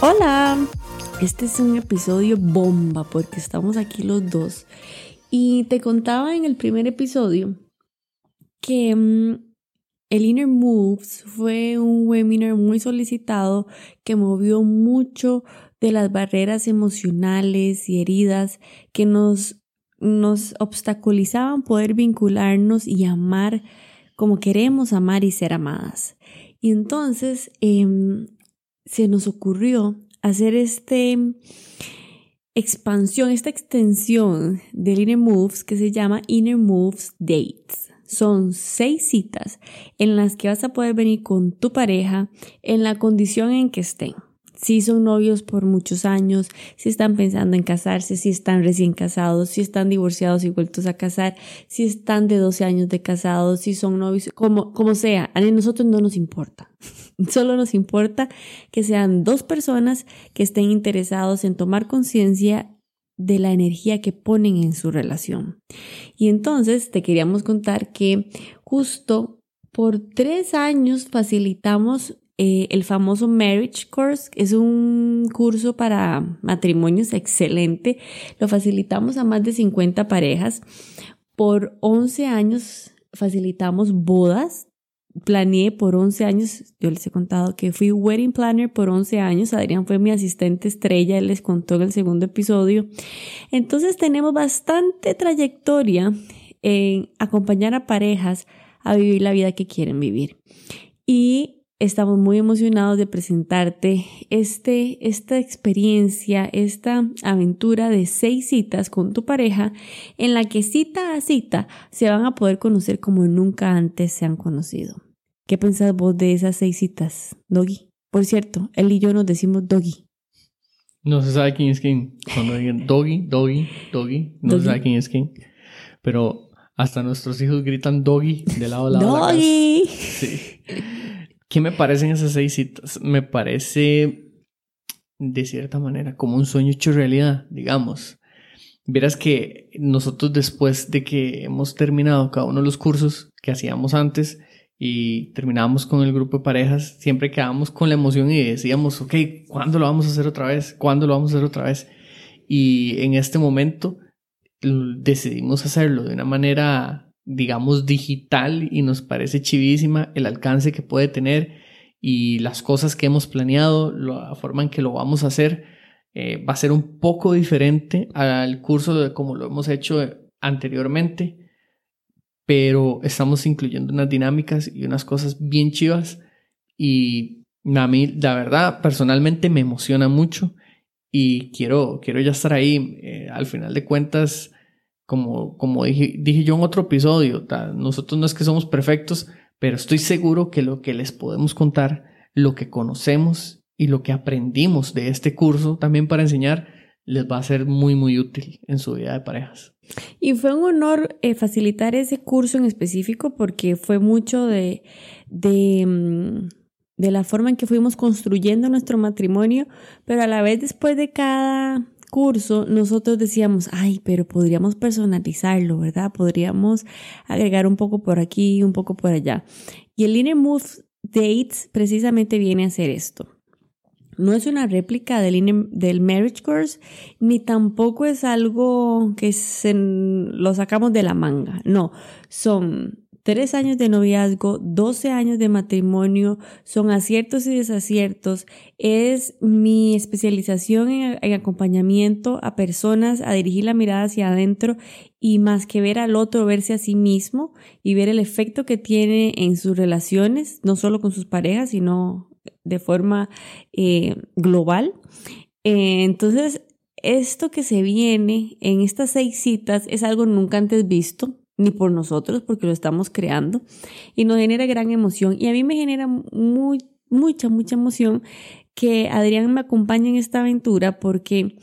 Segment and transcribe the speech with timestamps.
[0.00, 0.56] Hola,
[1.20, 4.66] este es un episodio bomba porque estamos aquí los dos.
[5.30, 7.54] Y te contaba en el primer episodio
[8.68, 9.54] que mm,
[10.10, 13.66] el Inner Moves fue un webinar muy solicitado
[14.04, 15.42] que movió mucho
[15.80, 18.60] de las barreras emocionales y heridas
[18.92, 19.56] que nos,
[20.00, 23.62] nos obstaculizaban poder vincularnos y amar
[24.16, 26.18] como queremos amar y ser amadas.
[26.60, 28.26] Y entonces em,
[28.84, 31.16] se nos ocurrió hacer este
[32.54, 37.88] expansión, esta extensión del Inner Moves que se llama Inner Moves Dates.
[38.08, 39.60] Son seis citas
[39.98, 42.28] en las que vas a poder venir con tu pareja
[42.62, 44.14] en la condición en que estén
[44.60, 49.50] si son novios por muchos años, si están pensando en casarse, si están recién casados,
[49.50, 51.36] si están divorciados y vueltos a casar,
[51.68, 55.86] si están de 12 años de casados, si son novios, como, como sea, a nosotros
[55.86, 56.70] no nos importa.
[57.28, 58.28] Solo nos importa
[58.70, 62.74] que sean dos personas que estén interesados en tomar conciencia
[63.18, 65.60] de la energía que ponen en su relación.
[66.16, 68.30] Y entonces te queríamos contar que
[68.64, 69.40] justo
[69.72, 74.30] por tres años facilitamos eh, el famoso Marriage Course.
[74.36, 77.98] Es un curso para matrimonios excelente.
[78.38, 80.62] Lo facilitamos a más de 50 parejas.
[81.36, 84.67] Por 11 años facilitamos bodas.
[85.24, 89.52] Planeé por 11 años, yo les he contado que fui wedding planner por 11 años.
[89.54, 92.86] Adrián fue mi asistente estrella, él les contó en el segundo episodio.
[93.50, 96.12] Entonces tenemos bastante trayectoria
[96.62, 98.46] en acompañar a parejas
[98.80, 100.38] a vivir la vida que quieren vivir.
[101.06, 109.12] Y Estamos muy emocionados de presentarte este, esta experiencia, esta aventura de seis citas con
[109.12, 109.72] tu pareja,
[110.16, 114.24] en la que cita a cita se van a poder conocer como nunca antes se
[114.24, 115.07] han conocido.
[115.48, 117.88] ¿Qué pensás vos de esas seis citas, Doggy?
[118.10, 120.06] Por cierto, él y yo nos decimos Doggy.
[121.02, 122.18] No se sabe quién es quién.
[122.34, 125.32] Cuando digan Doggy, Doggy, Doggy, no se sabe quién es quién.
[126.02, 129.06] Pero hasta nuestros hijos gritan Doggy de lado a lado.
[129.06, 129.86] ¡Doggy!
[129.86, 130.60] Sí.
[131.48, 133.00] ¿Qué me parecen esas seis citas?
[133.00, 134.30] Me parece,
[135.18, 138.18] de cierta manera, como un sueño hecho realidad, digamos.
[138.84, 143.94] Verás que nosotros después de que hemos terminado cada uno de los cursos que hacíamos
[143.94, 144.40] antes
[144.78, 149.14] y terminábamos con el grupo de parejas, siempre quedábamos con la emoción y decíamos, ok,
[149.48, 150.74] ¿cuándo lo vamos a hacer otra vez?
[150.78, 151.88] ¿Cuándo lo vamos a hacer otra vez?
[152.46, 153.98] Y en este momento
[154.60, 161.08] decidimos hacerlo de una manera digamos, digital y nos parece chivísima el alcance que puede
[161.08, 161.58] tener
[162.00, 165.64] y las cosas que hemos planeado, la forma en que lo vamos a hacer,
[166.14, 170.00] eh, va a ser un poco diferente al curso de como lo hemos hecho
[170.40, 171.47] anteriormente,
[172.48, 176.18] pero estamos incluyendo unas dinámicas y unas cosas bien chivas
[176.78, 177.44] y
[177.76, 180.54] a mí, la verdad, personalmente me emociona mucho
[181.12, 183.00] y quiero, quiero ya estar ahí.
[183.02, 184.50] Eh, al final de cuentas,
[185.04, 189.26] como, como dije, dije yo en otro episodio, nosotros no es que somos perfectos,
[189.58, 194.12] pero estoy seguro que lo que les podemos contar, lo que conocemos y lo que
[194.12, 196.77] aprendimos de este curso también para enseñar,
[197.08, 199.74] les va a ser muy, muy útil en su vida de parejas.
[200.20, 204.82] Y fue un honor eh, facilitar ese curso en específico porque fue mucho de,
[205.26, 206.48] de, mm,
[206.98, 209.66] de la forma en que fuimos construyendo nuestro matrimonio,
[210.04, 216.12] pero a la vez después de cada curso, nosotros decíamos, ay, pero podríamos personalizarlo, ¿verdad?
[216.12, 216.84] Podríamos
[217.26, 219.44] agregar un poco por aquí, un poco por allá.
[219.96, 223.37] Y el Inner Move Dates precisamente viene a hacer esto.
[224.18, 226.80] No es una réplica del, del Marriage Course,
[227.20, 231.60] ni tampoco es algo que se, lo sacamos de la manga.
[231.64, 231.92] No,
[232.28, 238.46] son Tres años de noviazgo, 12 años de matrimonio, son aciertos y desaciertos.
[238.78, 244.78] Es mi especialización en, acompañamiento a personas a dirigir la mirada hacia adentro
[245.20, 247.52] y más que ver al otro, verse a sí mismo
[247.82, 252.30] y ver el efecto que tiene en sus relaciones, no solo con sus parejas, sino
[252.64, 253.28] de forma
[253.72, 254.94] eh, global.
[255.64, 256.62] Eh, entonces,
[257.02, 261.90] esto que se viene en estas seis citas es algo nunca antes visto ni por
[261.90, 263.62] nosotros porque lo estamos creando
[264.14, 266.78] y nos genera gran emoción y a mí me genera muy,
[267.10, 268.22] mucha, mucha emoción
[268.74, 271.56] que Adrián me acompañe en esta aventura porque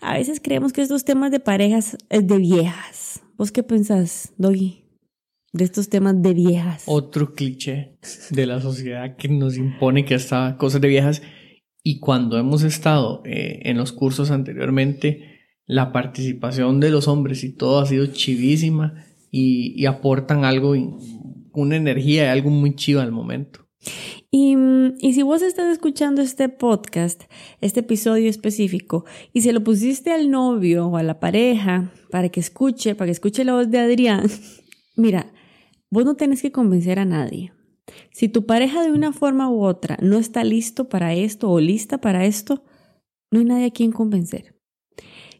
[0.00, 3.22] a veces creemos que estos temas de parejas es de viejas.
[3.36, 4.83] ¿Vos qué pensás, Doggy?
[5.54, 6.82] De estos temas de viejas.
[6.86, 7.96] Otro cliché
[8.30, 11.22] de la sociedad que nos impone que está cosas de viejas.
[11.82, 17.54] Y cuando hemos estado eh, en los cursos anteriormente, la participación de los hombres y
[17.54, 20.74] todo ha sido chivísima y, y aportan algo,
[21.52, 23.60] una energía, algo muy chivo al momento.
[24.32, 24.56] Y,
[24.98, 27.24] y, si vos estás escuchando este podcast,
[27.60, 32.40] este episodio específico, y se lo pusiste al novio o a la pareja para que
[32.40, 34.28] escuche, para que escuche la voz de Adrián,
[34.96, 35.32] mira,
[35.94, 37.52] vos no tenés que convencer a nadie.
[38.10, 42.00] Si tu pareja de una forma u otra no está listo para esto o lista
[42.00, 42.64] para esto,
[43.30, 44.56] no hay nadie a quien convencer.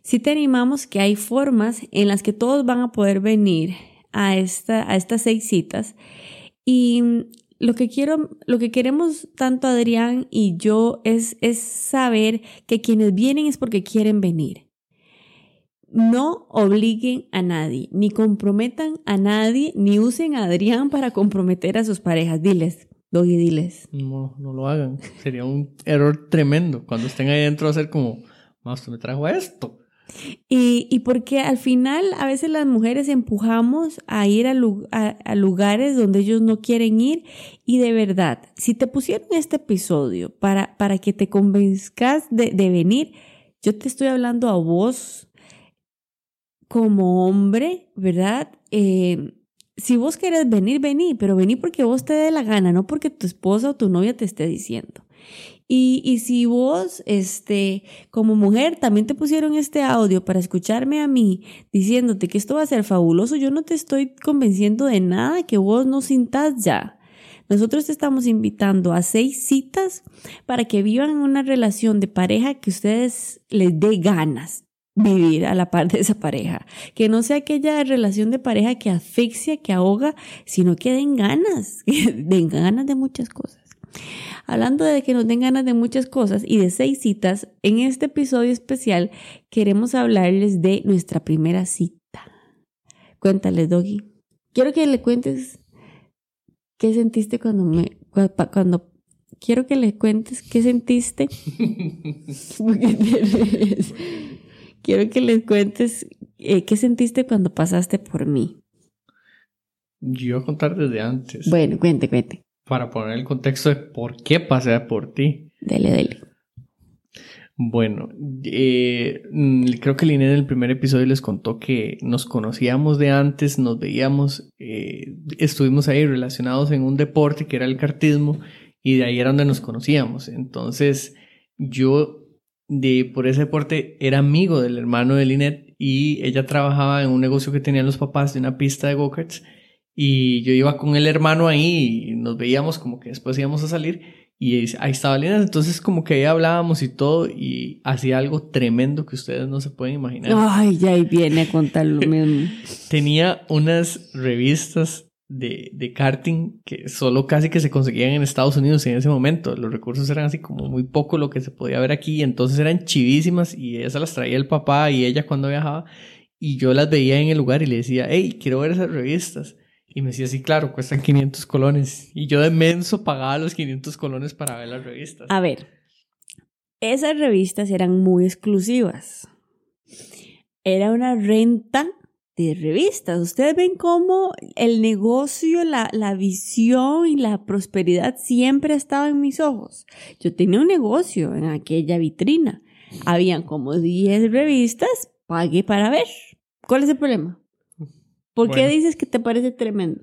[0.03, 3.75] Si te animamos que hay formas en las que todos van a poder venir
[4.13, 5.97] a, esta, a estas seis citas
[6.65, 7.03] y
[7.59, 13.13] lo que quiero, lo que queremos tanto Adrián y yo es, es saber que quienes
[13.13, 14.69] vienen es porque quieren venir.
[15.95, 21.85] No obliguen a nadie, ni comprometan a nadie, ni usen a Adrián para comprometer a
[21.85, 22.43] sus parejas.
[22.43, 23.89] Diles, Doggy, diles.
[23.93, 24.99] No, no lo hagan.
[25.23, 26.85] Sería un error tremendo.
[26.85, 28.19] Cuando estén ahí dentro, hacer como,
[28.65, 29.79] más me trajo esto.
[30.49, 34.53] Y, y, porque al final a veces las mujeres empujamos a ir a,
[34.91, 37.25] a, lugares donde ellos no quieren ir
[37.65, 42.69] y de verdad, si te pusieron este episodio para, para que te convenzcas de, de
[42.69, 43.13] venir,
[43.63, 45.29] yo te estoy hablando a vos
[46.75, 48.51] como hombre, ¿verdad?
[48.73, 49.33] Eh,
[49.77, 53.11] si vos querés venir, vení, pero vení porque vos te dé la gana, no porque
[53.11, 55.05] tu esposa o tu novia te esté diciendo.
[55.69, 61.07] Y, y, si vos, este, como mujer, también te pusieron este audio para escucharme a
[61.07, 65.45] mí diciéndote que esto va a ser fabuloso, yo no te estoy convenciendo de nada
[65.45, 66.99] que vos no sintas ya.
[67.49, 70.03] Nosotros te estamos invitando a seis citas
[70.45, 74.64] para que vivan una relación de pareja que ustedes les dé ganas
[74.95, 76.67] vivir a la par de esa pareja.
[76.95, 80.15] Que no sea aquella relación de pareja que asfixia, que ahoga,
[80.45, 83.63] sino que den ganas, que den ganas de muchas cosas.
[84.47, 88.07] Hablando de que nos den ganas de muchas cosas y de seis citas, en este
[88.07, 89.11] episodio especial
[89.51, 92.01] queremos hablarles de nuestra primera cita.
[93.21, 94.03] Cuéntale, Doggy.
[94.53, 95.61] Quiero que le cuentes
[96.79, 97.99] qué sentiste cuando me
[98.53, 98.93] cuando
[99.41, 101.29] quiero que le cuentes qué sentiste.
[104.85, 106.07] quiero que les cuentes
[106.39, 108.61] eh, qué sentiste cuando pasaste por mí.
[110.01, 111.51] Yo a contar desde antes.
[111.51, 115.51] Bueno, cuente, cuente para poner el contexto de por qué pasé por ti.
[115.61, 116.21] Dele, dele.
[117.57, 118.09] Bueno,
[118.43, 119.23] eh,
[119.81, 123.79] creo que Liné en el primer episodio les contó que nos conocíamos de antes, nos
[123.79, 128.41] veíamos, eh, estuvimos ahí relacionados en un deporte que era el cartismo
[128.83, 130.27] y de ahí era donde nos conocíamos.
[130.29, 131.15] Entonces,
[131.57, 132.24] yo
[132.69, 137.21] de por ese deporte era amigo del hermano de Linet y ella trabajaba en un
[137.21, 139.43] negocio que tenían los papás de una pista de go-karts
[139.95, 143.69] y yo iba con el hermano ahí y nos veíamos como que después íbamos a
[143.69, 145.37] salir y ahí estaba Lina.
[145.37, 149.71] Entonces como que ahí hablábamos y todo y hacía algo tremendo que ustedes no se
[149.71, 150.33] pueden imaginar.
[150.37, 152.49] Ay, ya ahí viene a contar lo mismo.
[152.89, 158.87] Tenía unas revistas de, de karting que solo casi que se conseguían en Estados Unidos
[158.87, 159.57] en ese momento.
[159.57, 162.23] Los recursos eran así como muy poco lo que se podía ver aquí.
[162.23, 165.85] Entonces eran chivísimas y esas las traía el papá y ella cuando viajaba.
[166.39, 169.57] Y yo las veía en el lugar y le decía, hey, quiero ver esas revistas.
[169.89, 172.11] Y me decía, sí, claro, cuestan 500 colones.
[172.15, 175.29] Y yo de menso pagaba los 500 colones para ver las revistas.
[175.31, 175.69] A ver,
[176.81, 179.29] esas revistas eran muy exclusivas.
[180.65, 181.87] Era una renta
[182.37, 183.21] de revistas.
[183.21, 189.21] Ustedes ven cómo el negocio, la, la visión y la prosperidad siempre ha estado en
[189.21, 189.87] mis ojos.
[190.21, 192.63] Yo tenía un negocio en aquella vitrina.
[193.07, 196.07] Habían como 10 revistas, pagué para ver.
[196.67, 197.41] ¿Cuál es el problema?
[198.35, 200.03] ¿Por qué dices que te parece tremendo?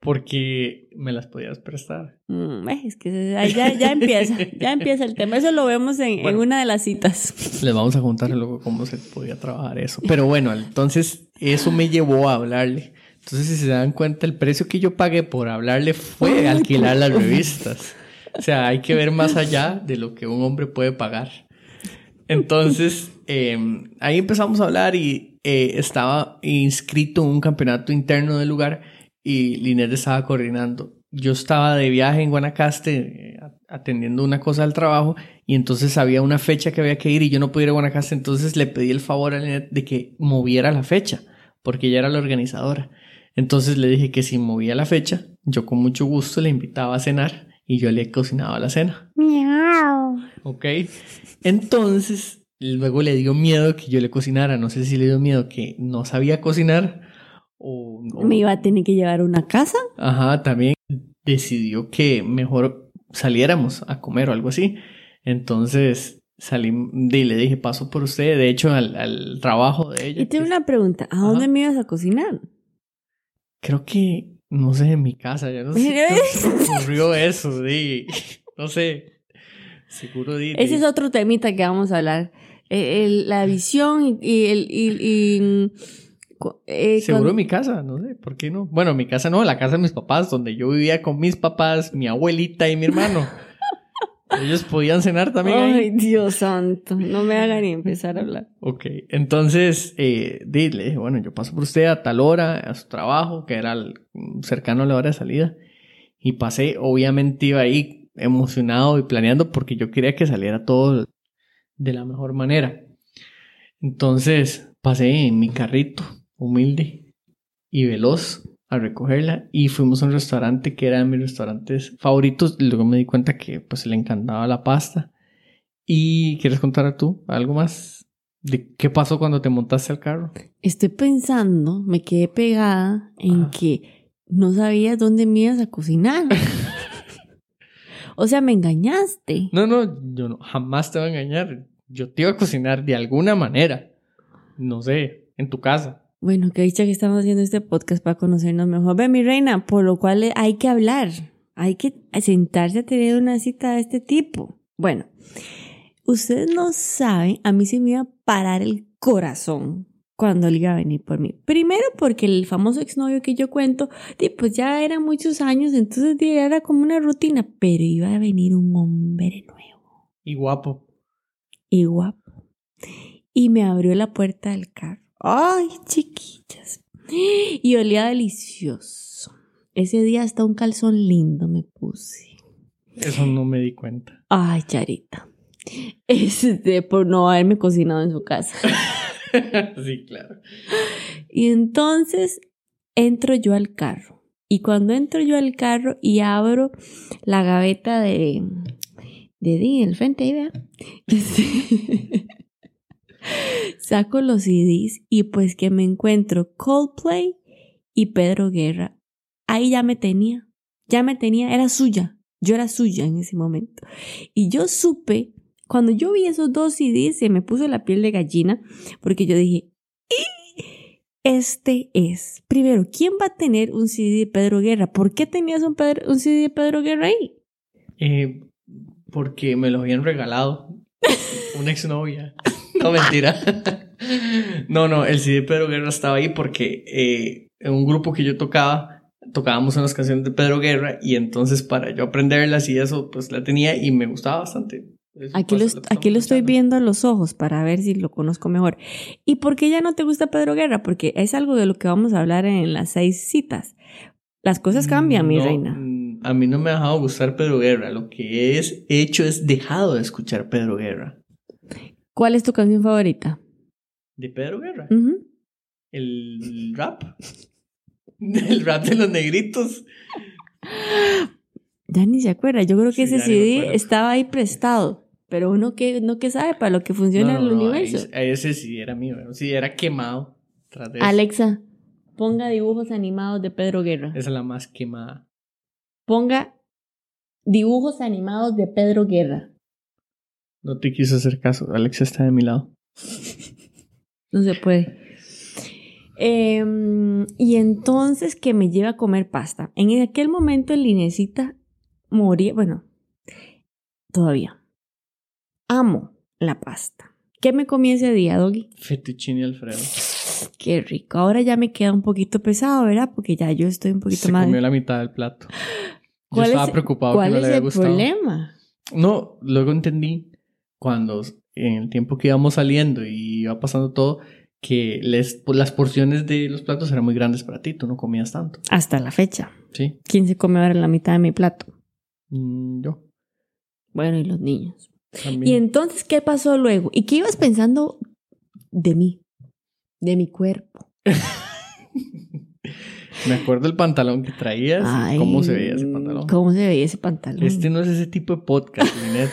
[0.00, 2.18] Porque me las podías prestar.
[2.28, 5.36] Mm, es que ya, ya empieza, ya empieza el tema.
[5.36, 7.62] Eso lo vemos en, en, una de las citas.
[7.64, 10.00] Les vamos a contar luego cómo se podía trabajar eso.
[10.06, 12.92] Pero bueno, entonces eso me llevó a hablarle.
[13.28, 17.12] Entonces, si se dan cuenta, el precio que yo pagué por hablarle fue alquilar las
[17.12, 17.94] revistas.
[18.38, 21.46] O sea, hay que ver más allá de lo que un hombre puede pagar.
[22.28, 28.48] Entonces, em, ahí empezamos a hablar y eh, estaba inscrito en un campeonato interno del
[28.48, 28.82] lugar
[29.28, 30.94] y Linet estaba coordinando.
[31.10, 36.22] Yo estaba de viaje en Guanacaste eh, atendiendo una cosa del trabajo y entonces había
[36.22, 38.66] una fecha que había que ir y yo no podía ir a Guanacaste, entonces le
[38.66, 41.20] pedí el favor a Linet de que moviera la fecha
[41.62, 42.90] porque ella era la organizadora.
[43.36, 46.98] Entonces le dije que si movía la fecha, yo con mucho gusto le invitaba a
[46.98, 49.12] cenar y yo le cocinaba la cena.
[49.14, 50.20] Miau.
[50.42, 50.64] Ok.
[51.42, 54.56] Entonces Luego le dio miedo que yo le cocinara.
[54.56, 57.07] No sé si le dio miedo que no sabía cocinar
[57.58, 59.78] o, o- Me iba a tener que llevar una casa.
[59.96, 60.74] Ajá, también
[61.24, 64.76] decidió que mejor saliéramos a comer o algo así.
[65.24, 70.22] Entonces salí y le dije, paso por usted, de hecho, al, al trabajo de ella.
[70.22, 71.08] Y tengo una pregunta.
[71.10, 72.40] ¿A dónde me ibas a cocinar?
[73.60, 76.06] Creo que, no sé, en mi casa, ya no sé
[76.42, 78.06] cómo se ocurrió eso, sí.
[78.56, 79.20] No sé.
[79.88, 80.54] Seguro di.
[80.56, 82.30] Ese es otro temita que vamos a hablar.
[82.68, 84.66] El- la visión y, y el...
[84.70, 85.70] y- y, mm,
[86.66, 88.66] eh, Seguro cuando- mi casa, no sé, ¿por qué no?
[88.66, 91.92] Bueno, mi casa no, la casa de mis papás, donde yo vivía con mis papás,
[91.94, 93.26] mi abuelita y mi hermano.
[94.42, 95.72] Ellos podían cenar también ahí.
[95.72, 96.94] Ay, Dios santo.
[96.96, 98.48] No me hagan ni empezar a hablar.
[98.60, 103.46] Ok, entonces, eh, dile, bueno, yo paso por usted a tal hora, a su trabajo,
[103.46, 103.94] que era el-
[104.42, 105.54] cercano a la hora de salida,
[106.20, 111.06] y pasé, obviamente iba ahí emocionado y planeando porque yo quería que saliera todo
[111.76, 112.82] de la mejor manera.
[113.80, 116.02] Entonces, pasé en mi carrito,
[116.38, 117.14] humilde
[117.70, 122.56] y veloz, a recogerla y fuimos a un restaurante que era de mis restaurantes favoritos.
[122.60, 125.10] Luego me di cuenta que pues le encantaba la pasta.
[125.86, 128.06] ¿Y quieres contar tú algo más
[128.42, 130.32] de qué pasó cuando te montaste al carro?
[130.60, 133.50] Estoy pensando, me quedé pegada en Ajá.
[133.58, 136.24] que no sabías dónde me ibas a cocinar.
[138.16, 139.48] o sea, me engañaste.
[139.52, 141.66] No, no, yo no, jamás te voy a engañar.
[141.88, 143.90] Yo te iba a cocinar de alguna manera.
[144.58, 146.04] No sé, en tu casa.
[146.20, 148.96] Bueno, que dicha que estamos haciendo este podcast para conocernos mejor.
[148.96, 151.10] Ve, mi reina, por lo cual hay que hablar.
[151.54, 154.60] Hay que sentarse a tener una cita de este tipo.
[154.76, 155.06] Bueno,
[156.04, 160.72] ustedes no saben, a mí se me iba a parar el corazón cuando él iba
[160.72, 161.40] a venir por mí.
[161.44, 163.88] Primero porque el famoso exnovio que yo cuento,
[164.38, 168.74] pues ya eran muchos años, entonces era como una rutina, pero iba a venir un
[168.74, 170.86] hombre nuevo Y guapo.
[171.70, 172.44] y guapo.
[173.32, 175.02] Y me abrió la puerta del carro.
[175.20, 176.84] Ay, chiquillas.
[177.10, 179.32] Y olía delicioso.
[179.74, 182.36] Ese día hasta un calzón lindo me puse.
[182.94, 184.24] Eso no me di cuenta.
[184.28, 185.28] Ay, Charita.
[186.06, 188.56] Es de por no haberme cocinado en su casa.
[189.84, 190.40] sí, claro.
[191.28, 192.40] Y entonces
[192.94, 194.24] entro yo al carro.
[194.48, 196.70] Y cuando entro yo al carro y abro
[197.24, 198.42] la gaveta de,
[199.40, 200.52] de Di, el frente ahí, vea.
[203.78, 207.36] Saco los CDs y pues que me encuentro Coldplay
[207.94, 208.96] y Pedro Guerra.
[209.46, 210.46] Ahí ya me tenía.
[210.86, 212.16] Ya me tenía, era suya.
[212.40, 213.82] Yo era suya en ese momento.
[214.34, 215.32] Y yo supe,
[215.66, 218.60] cuando yo vi esos dos CDs, se me puso la piel de gallina,
[219.00, 219.70] porque yo dije,
[221.24, 222.42] este es.
[222.48, 224.92] Primero, ¿quién va a tener un CD de Pedro Guerra?
[224.92, 227.34] ¿Por qué tenías un, Pedro- un CD de Pedro Guerra ahí?
[227.98, 228.40] Eh,
[229.10, 230.74] porque me lo habían regalado
[231.58, 232.34] una exnovia.
[232.82, 233.34] No, mentira.
[234.68, 238.24] No, no, el CD de Pedro Guerra estaba ahí porque eh, en un grupo que
[238.24, 243.10] yo tocaba, tocábamos unas canciones de Pedro Guerra y entonces para yo aprenderlas y eso,
[243.10, 244.84] pues la tenía y me gustaba bastante.
[245.14, 248.78] Eso Aquí lo, aquí estoy viendo a los ojos para ver si lo conozco mejor.
[249.24, 250.82] ¿Y por qué ya no te gusta Pedro Guerra?
[250.84, 253.74] Porque es algo de lo que vamos a hablar en las seis citas.
[254.44, 255.76] Las cosas cambian, mi reina.
[256.22, 257.90] A mí no me ha dejado gustar Pedro Guerra.
[257.90, 261.17] Lo que es hecho es dejado de escuchar Pedro Guerra.
[262.18, 263.38] ¿Cuál es tu canción favorita?
[264.16, 264.88] ¿De Pedro Guerra?
[265.92, 267.04] El rap.
[268.18, 269.84] El rap de los negritos.
[271.86, 272.64] Ya ni se acuerda.
[272.64, 275.08] Yo creo que Sí, ese CD estaba ahí prestado.
[275.28, 277.70] Pero uno que, no que sabe para lo que funciona No, en el no, no,
[277.70, 277.98] universo.
[277.98, 279.14] ese- Ese sí era mío.
[279.32, 280.36] Sí, era quemado.
[280.70, 281.06] Tras de eso.
[281.06, 281.60] Alexa,
[282.16, 284.08] ponga dibujos animados de Pedro Guerra.
[284.16, 285.28] Esa es la más quemada.
[286.04, 286.56] Ponga
[287.44, 289.52] dibujos animados de Pedro Guerra.
[290.62, 291.68] No te quiso hacer caso.
[291.72, 292.70] Alexa está de mi lado.
[294.30, 295.16] No se puede.
[296.18, 299.72] Em, y entonces que me lleva a comer pasta.
[299.74, 301.56] En aquel momento el Linecita
[302.10, 302.84] moría, bueno,
[304.12, 304.60] todavía.
[305.68, 307.14] Amo la pasta.
[307.40, 308.68] ¿Qué me comí ese día, Doggy?
[308.76, 309.78] Fettuccine Alfredo.
[310.58, 311.16] Qué rico.
[311.18, 313.12] Ahora ya me queda un poquito pesado, ¿verdad?
[313.14, 314.44] Porque ya yo estoy un poquito Se más...
[314.44, 315.46] comió la mitad del plato.
[315.50, 315.56] Yo
[316.28, 317.84] ¿Cuál estaba es- preocupado que ¿Cuál no es le había el gustado.
[317.86, 318.54] problema?
[318.92, 320.32] No, luego entendí
[320.78, 321.22] cuando
[321.54, 324.20] en el tiempo que íbamos saliendo y iba pasando todo
[324.60, 327.96] que les, pues, las porciones de los platos eran muy grandes para ti, tú no
[327.96, 328.60] comías tanto.
[328.70, 329.50] Hasta la fecha.
[329.72, 331.66] Sí, ¿Quién se come ahora la mitad de mi plato?
[332.30, 333.04] Mm, yo
[333.92, 334.90] Bueno, y los niños.
[335.22, 335.52] también.
[335.52, 336.90] Y entonces, ¿qué pasó luego?
[336.92, 337.98] ¿Y qué ibas pensando
[338.70, 339.20] de mí?
[340.00, 340.90] De mi cuerpo.
[343.26, 346.26] Me acuerdo el pantalón que traías, Ay, cómo se veía ese pantalón.
[346.28, 347.42] ¿Cómo se veía ese pantalón?
[347.42, 349.30] Este no es ese tipo de podcast, Linet.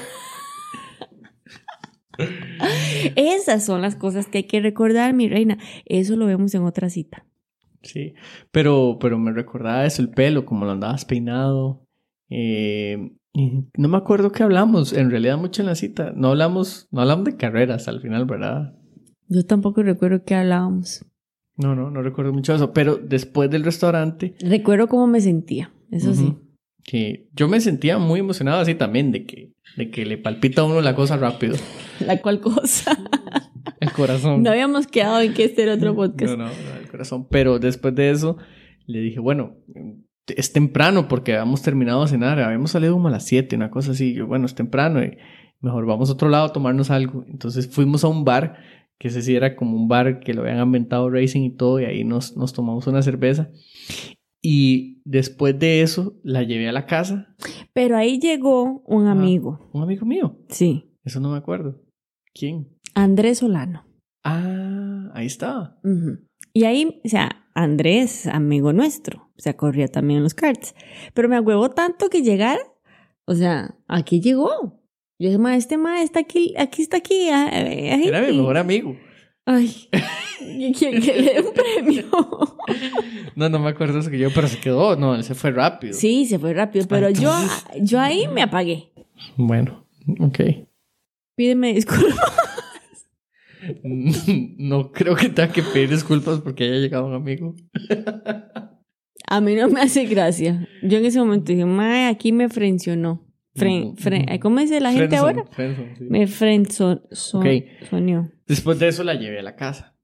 [3.15, 5.57] Esas son las cosas que hay que recordar, mi reina.
[5.85, 7.25] Eso lo vemos en otra cita.
[7.81, 8.13] Sí,
[8.51, 11.85] pero, pero me recordaba eso, el pelo, como lo andabas peinado.
[12.29, 16.13] Eh, no me acuerdo qué hablamos, en realidad mucho en la cita.
[16.15, 18.73] No hablamos, no hablamos de carreras al final, ¿verdad?
[19.27, 21.05] Yo tampoco recuerdo qué hablábamos.
[21.57, 24.35] No, no, no recuerdo mucho eso, pero después del restaurante...
[24.39, 26.35] Recuerdo cómo me sentía, eso sí.
[26.83, 30.65] Que yo me sentía muy emocionado así también de que, de que le palpita a
[30.65, 31.55] uno la cosa rápido.
[31.99, 32.97] ¿La cual cosa?
[33.79, 34.43] El corazón.
[34.43, 36.37] No habíamos quedado en que este era otro podcast.
[36.37, 37.27] No, no, no, el corazón.
[37.29, 38.37] Pero después de eso,
[38.87, 39.57] le dije, bueno,
[40.27, 42.39] es temprano porque habíamos terminado de cenar.
[42.39, 44.13] Habíamos salido como a las 7, una cosa así.
[44.13, 45.17] Yo, bueno, es temprano y
[45.61, 47.25] mejor vamos a otro lado a tomarnos algo.
[47.27, 48.57] Entonces fuimos a un bar,
[48.97, 51.85] que ese sí era como un bar que lo habían inventado Racing y todo, y
[51.85, 53.49] ahí nos, nos tomamos una cerveza.
[54.47, 57.35] Y después de eso, la llevé a la casa.
[57.73, 59.71] Pero ahí llegó un amigo.
[59.73, 60.37] ¿Un amigo mío?
[60.49, 60.95] Sí.
[61.03, 61.81] Eso no me acuerdo.
[62.31, 62.67] ¿Quién?
[62.93, 63.87] Andrés Solano.
[64.23, 65.79] Ah, ahí estaba.
[66.53, 70.75] Y ahí, o sea, Andrés, amigo nuestro, o sea, corría también en los karts.
[71.15, 72.59] Pero me agüevó tanto que llegar,
[73.25, 74.79] o sea, aquí llegó.
[75.17, 77.29] Yo dije, ma, este ma está aquí, aquí está aquí.
[77.29, 78.95] Era mi mejor amigo.
[79.47, 82.05] Ay, que, le un premio.
[83.35, 85.93] no, no me acuerdo eso que yo, pero se quedó, no, se fue rápido.
[85.93, 87.31] Sí, se fue rápido, pero yo,
[87.79, 88.91] yo ahí me apagué.
[89.37, 89.85] Bueno,
[90.19, 90.39] ok.
[91.35, 92.15] Pídeme disculpas.
[94.59, 97.55] No creo que tenga que pedir disculpas porque haya llegado un amigo.
[99.27, 100.67] A mí no me hace gracia.
[100.83, 103.25] Yo en ese momento dije, mae, aquí me frencionó.
[103.55, 105.45] Fren, fren, ¿Cómo dice la gente ahora?
[105.99, 107.01] Me frenzonó.
[108.47, 109.95] Después de eso la llevé a la casa.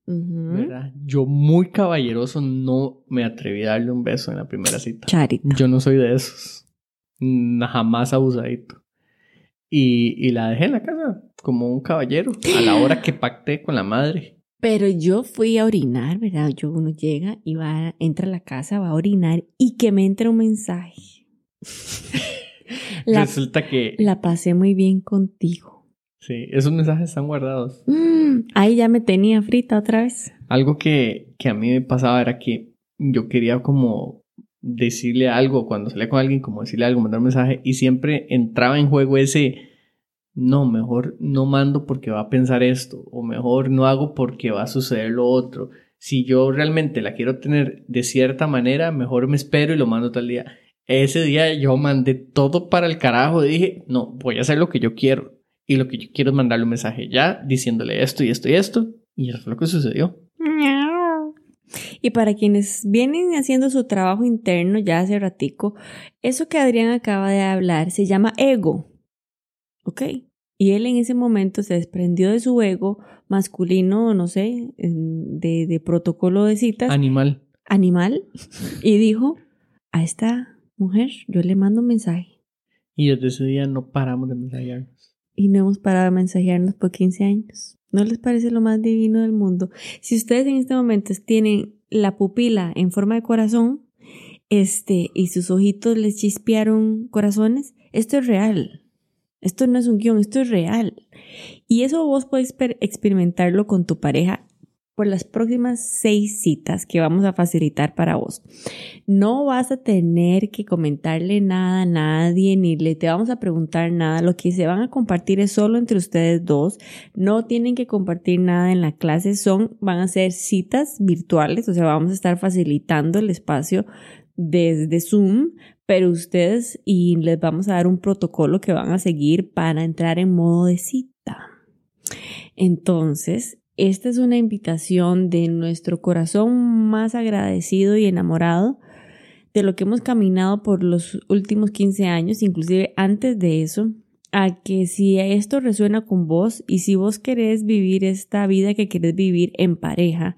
[1.06, 5.08] Yo muy caballeroso no me atreví a darle un beso en la primera cita.
[5.08, 5.48] Charito.
[5.56, 6.68] Yo no soy de esos.
[7.20, 8.84] Jamás abusadito.
[9.70, 13.62] Y, y la dejé en la casa como un caballero a la hora que pacté
[13.64, 14.42] con la madre.
[14.60, 16.50] Pero yo fui a orinar, ¿verdad?
[16.56, 20.06] Yo uno llega y va, entra a la casa, va a orinar y que me
[20.06, 21.26] entra un mensaje.
[23.08, 23.96] Resulta que...
[23.98, 25.80] La pasé muy bien contigo.
[26.22, 27.84] Sí, esos mensajes están guardados.
[27.88, 30.31] Mm, ahí ya me tenía frita otra vez.
[30.48, 34.22] Algo que, que a mí me pasaba era que yo quería como
[34.62, 38.79] decirle algo cuando salía con alguien, como decirle algo, mandar un mensaje y siempre entraba
[38.79, 39.72] en juego ese
[40.34, 44.64] no, mejor no mando porque va a pensar esto, o mejor no hago porque va
[44.64, 45.72] a suceder lo otro.
[45.98, 50.12] Si yo realmente la quiero tener de cierta manera, mejor me espero y lo mando
[50.12, 50.46] tal día.
[50.88, 54.79] Ese día yo mandé todo para el carajo, dije, no, voy a hacer lo que
[54.79, 55.41] yo quiero.
[55.66, 58.54] Y lo que yo quiero es mandarle un mensaje ya, diciéndole esto y esto y
[58.54, 58.94] esto.
[59.16, 60.20] Y eso fue lo que sucedió.
[62.02, 65.76] Y para quienes vienen haciendo su trabajo interno ya hace ratico,
[66.22, 68.92] eso que Adrián acaba de hablar se llama ego.
[69.84, 70.02] ¿ok?
[70.58, 75.80] Y él en ese momento se desprendió de su ego masculino, no sé, de, de
[75.80, 76.92] protocolo de citas.
[76.92, 77.42] Animal.
[77.66, 78.24] Animal.
[78.84, 79.38] Y dijo,
[79.92, 82.44] a esta mujer yo le mando un mensaje.
[82.96, 85.11] Y desde ese día no paramos de mensajearnos.
[85.35, 87.77] Y no hemos parado de mensajearnos por 15 años.
[87.91, 89.70] ¿No les parece lo más divino del mundo?
[90.01, 93.81] Si ustedes en este momento tienen la pupila en forma de corazón,
[94.50, 98.83] este, y sus ojitos les chispearon corazones, esto es real.
[99.41, 101.07] Esto no es un guion, esto es real.
[101.67, 104.46] Y eso vos puedes experimentarlo con tu pareja
[105.01, 108.44] por las próximas seis citas que vamos a facilitar para vos.
[109.07, 113.92] No vas a tener que comentarle nada a nadie, ni le te vamos a preguntar
[113.92, 114.22] nada.
[114.22, 116.77] Lo que se van a compartir es solo entre ustedes dos.
[117.16, 119.35] No tienen que compartir nada en la clase.
[119.35, 123.87] Son, van a ser citas virtuales, o sea, vamos a estar facilitando el espacio
[124.35, 125.53] desde Zoom
[125.87, 130.20] pero ustedes y les vamos a dar un protocolo que van a seguir para entrar
[130.20, 131.40] en modo de cita.
[132.55, 136.53] Entonces, esta es una invitación de nuestro corazón
[136.91, 138.79] más agradecido y enamorado
[139.55, 143.91] de lo que hemos caminado por los últimos 15 años, inclusive antes de eso,
[144.31, 148.87] a que si esto resuena con vos y si vos querés vivir esta vida que
[148.87, 150.37] querés vivir en pareja,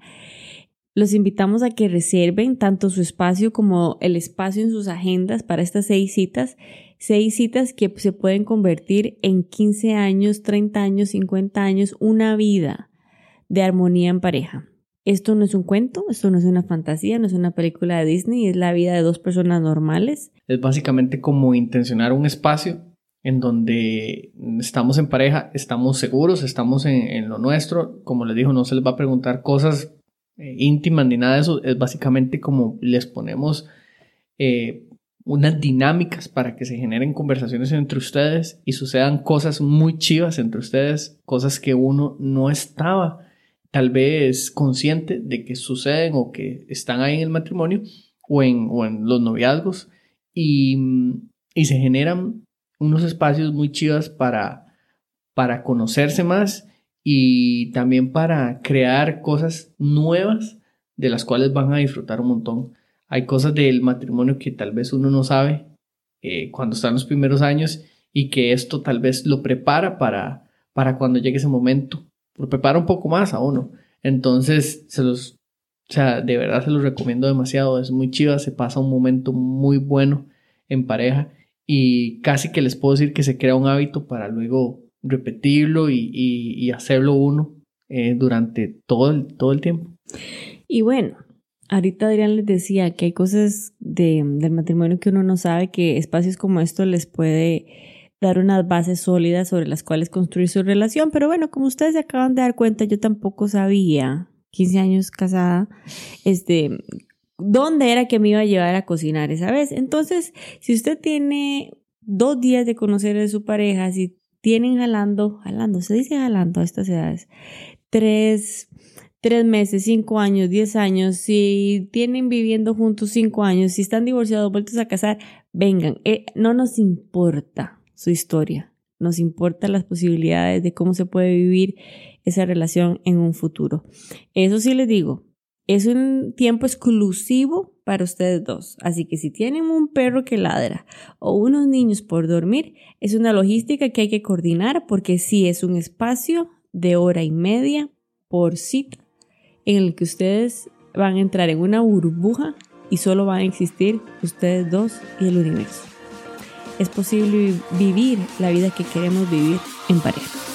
[0.94, 5.60] los invitamos a que reserven tanto su espacio como el espacio en sus agendas para
[5.60, 6.56] estas seis citas,
[6.98, 12.90] seis citas que se pueden convertir en 15 años, 30 años, 50 años, una vida
[13.48, 14.68] de armonía en pareja.
[15.04, 18.06] Esto no es un cuento, esto no es una fantasía, no es una película de
[18.06, 20.32] Disney, es la vida de dos personas normales.
[20.48, 22.80] Es básicamente como intencionar un espacio
[23.22, 28.02] en donde estamos en pareja, estamos seguros, estamos en, lo nuestro.
[28.04, 29.94] Como les digo, no se les va a preguntar cosas
[30.38, 33.68] eh, íntimas ni nada de eso, es básicamente como les ponemos
[34.38, 34.88] eh,
[35.24, 40.60] unas dinámicas para que se generen conversaciones entre ustedes y sucedan cosas muy chivas entre
[40.60, 43.20] ustedes, cosas que uno no estaba
[43.74, 47.82] tal vez consciente de que suceden o que están ahí en el matrimonio
[48.28, 49.88] o en, o en los noviazgos
[50.32, 50.78] y,
[51.56, 52.44] y, se generan
[52.78, 54.76] unos espacios muy chivas para,
[55.34, 56.68] para conocerse más
[57.02, 60.56] y también para crear cosas nuevas
[60.94, 62.74] de las cuales van a disfrutar un montón.
[63.08, 65.66] Hay cosas del matrimonio que tal vez uno no sabe
[66.22, 67.82] eh, cuando está en los primeros años
[68.12, 72.04] y que esto tal vez lo prepara para, para cuando llegue ese momento.
[72.36, 73.70] Lo prepara un poco más a uno.
[74.02, 75.38] Entonces, se los,
[75.88, 77.78] o sea, de verdad se los recomiendo demasiado.
[77.78, 80.26] Es muy chiva, se pasa un momento muy bueno
[80.68, 81.32] en pareja
[81.66, 86.70] y casi que les puedo decir que se crea un hábito para luego repetirlo y,
[86.70, 87.54] hacerlo uno
[87.88, 89.90] eh, durante todo el, todo el tiempo.
[90.66, 91.16] Y bueno,
[91.68, 96.36] ahorita Adrián les decía que hay cosas del matrimonio que uno no sabe, que espacios
[96.36, 97.66] como estos les puede
[98.20, 102.00] dar unas bases sólidas sobre las cuales construir su relación, pero bueno, como ustedes se
[102.00, 105.68] acaban de dar cuenta, yo tampoco sabía, 15 años casada,
[106.24, 106.70] este,
[107.38, 109.72] dónde era que me iba a llevar a cocinar esa vez.
[109.72, 115.80] Entonces, si usted tiene dos días de conocer a su pareja, si tienen jalando, jalando,
[115.80, 117.28] se dice jalando a estas edades,
[117.90, 118.68] tres,
[119.20, 124.52] tres meses, cinco años, diez años, si tienen viviendo juntos cinco años, si están divorciados,
[124.52, 125.18] vueltos a casar,
[125.52, 131.34] vengan, eh, no nos importa su historia, nos importa las posibilidades de cómo se puede
[131.34, 131.76] vivir
[132.24, 133.84] esa relación en un futuro.
[134.34, 135.24] Eso sí les digo,
[135.66, 138.76] es un tiempo exclusivo para ustedes dos.
[138.82, 140.86] Así que si tienen un perro que ladra
[141.18, 145.62] o unos niños por dormir, es una logística que hay que coordinar porque sí es
[145.62, 147.90] un espacio de hora y media
[148.28, 148.98] por cita
[149.64, 152.54] en el que ustedes van a entrar en una burbuja
[152.90, 155.93] y solo van a existir ustedes dos y el universo.
[156.78, 159.58] Es posible vivir la vida que queremos vivir
[159.88, 160.53] en pareja.